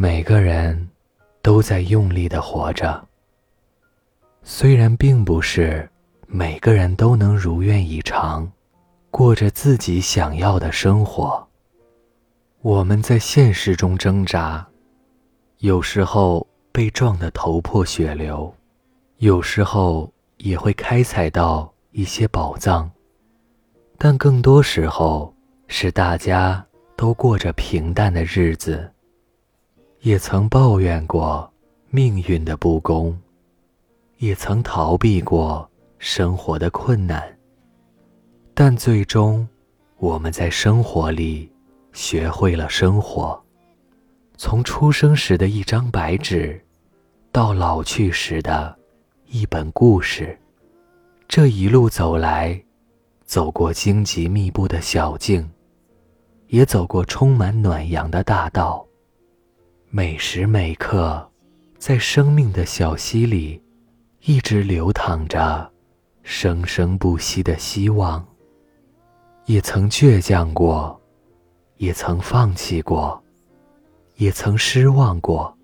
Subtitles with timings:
[0.00, 0.88] 每个人
[1.42, 3.04] 都在用力的活着。
[4.44, 5.90] 虽然并不是
[6.28, 8.48] 每个人都能如愿以偿，
[9.10, 11.44] 过着自己想要的生活。
[12.60, 14.64] 我们在现实中挣扎，
[15.58, 18.54] 有时候被撞得头破血流，
[19.16, 22.88] 有时候也会开采到一些宝藏，
[23.98, 25.34] 但更多时候
[25.66, 26.64] 是大家
[26.96, 28.88] 都过着平淡的日子。
[30.00, 31.50] 也曾抱怨过
[31.90, 33.18] 命运的不公。
[34.18, 37.22] 也曾逃避过生活的困难，
[38.52, 39.46] 但最终，
[39.98, 41.48] 我们在生活里
[41.92, 43.40] 学会了生活。
[44.36, 46.60] 从出生时的一张白纸，
[47.30, 48.76] 到老去时的
[49.26, 50.36] 一本故事，
[51.28, 52.60] 这一路走来，
[53.24, 55.48] 走过荆棘密布的小径，
[56.48, 58.84] 也走过充满暖阳的大道。
[59.90, 61.26] 每时每刻，
[61.78, 63.62] 在生命的小溪里。
[64.22, 65.70] 一直流淌着
[66.22, 68.26] 生生不息的希望。
[69.46, 71.00] 也曾倔强过，
[71.76, 73.22] 也曾放弃过，
[74.16, 75.56] 也曾失望过。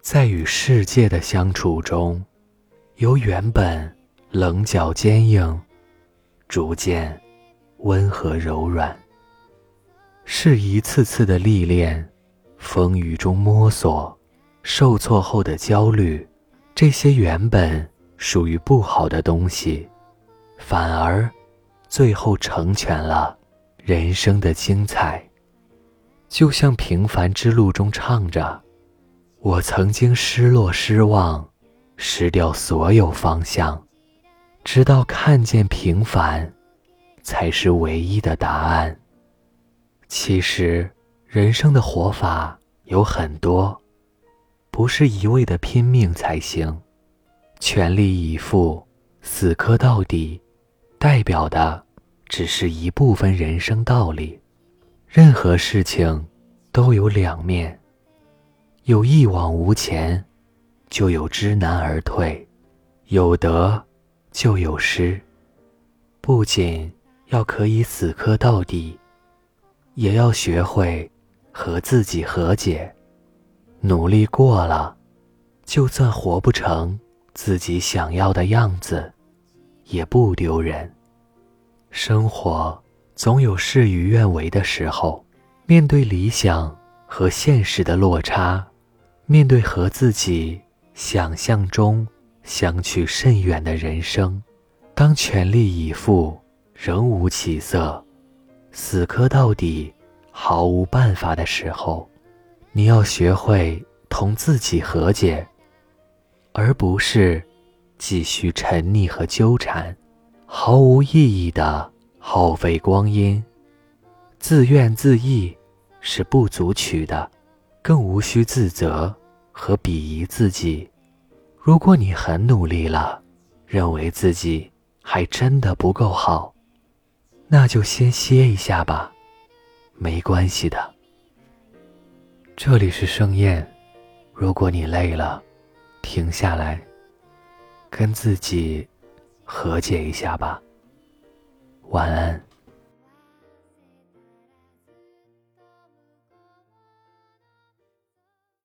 [0.00, 2.24] 在与世界的相处中，
[2.96, 3.94] 由原本
[4.30, 5.60] 棱角坚硬，
[6.48, 7.20] 逐渐
[7.78, 8.96] 温和柔软。
[10.24, 12.08] 是一次次的历练，
[12.58, 14.16] 风雨中摸索，
[14.62, 16.26] 受挫后的焦虑。
[16.74, 19.88] 这些原本属于不好的东西，
[20.58, 21.28] 反而
[21.88, 23.36] 最后成全了
[23.78, 25.24] 人生的精彩。
[26.28, 28.60] 就像平凡之路中唱着
[29.40, 31.48] ：“我曾经失落、失望，
[31.96, 33.82] 失掉所有方向，
[34.62, 36.52] 直到看见平凡，
[37.22, 39.00] 才是唯一的答案。”
[40.06, 40.88] 其实，
[41.30, 43.78] 人生的活法有很多。
[44.70, 46.74] 不是一味的拼命才行，
[47.60, 48.82] 全力以赴、
[49.20, 50.40] 死磕到底，
[50.98, 51.84] 代表的
[52.28, 54.40] 只是一部分人生道理。
[55.06, 56.26] 任何事情
[56.72, 57.78] 都有两面，
[58.84, 60.24] 有一往无前，
[60.88, 62.42] 就有知难而退；
[63.08, 63.84] 有得，
[64.32, 65.20] 就有失。
[66.22, 66.90] 不仅
[67.26, 68.98] 要可以死磕到底，
[69.94, 71.10] 也要学会
[71.58, 72.94] 和自己和解。
[73.80, 74.96] 努力过了，
[75.64, 76.96] 就算活不成
[77.34, 79.12] 自己想要的样子，
[79.86, 80.88] 也不丢人。
[81.90, 82.80] 生活
[83.16, 85.24] 总有事与愿违的时候，
[85.66, 88.64] 面对理想和现实的落差，
[89.26, 90.60] 面对和自己
[90.94, 92.06] 想象中
[92.44, 94.40] 相去甚远的人生，
[94.94, 96.38] 当全力以赴
[96.72, 98.04] 仍无起色，
[98.70, 99.92] 死磕到底
[100.40, 102.08] 毫无办法的时候。
[102.70, 105.44] 你要学会同自己和解，
[106.52, 107.42] 而不是
[107.98, 109.94] 继续沉溺和纠缠，
[110.46, 111.90] 毫无意义的
[112.20, 113.42] 耗费光阴。
[114.38, 115.52] 自怨自艾
[116.00, 117.28] 是不足取的，
[117.82, 119.12] 更无需自责
[119.50, 120.88] 和鄙夷自己。
[121.56, 123.20] 如果你很努力了，
[123.66, 124.70] 认为自己
[125.02, 126.54] 还真的不够好，
[127.48, 129.12] 那就先歇一下吧，
[129.98, 130.94] 没关系的。
[132.56, 133.66] 这里是盛宴，
[134.32, 135.42] 如果你累了，
[136.02, 136.80] 停下来，
[137.90, 138.86] 跟自己
[139.44, 140.62] 和解一下吧。
[141.88, 142.47] 晚安。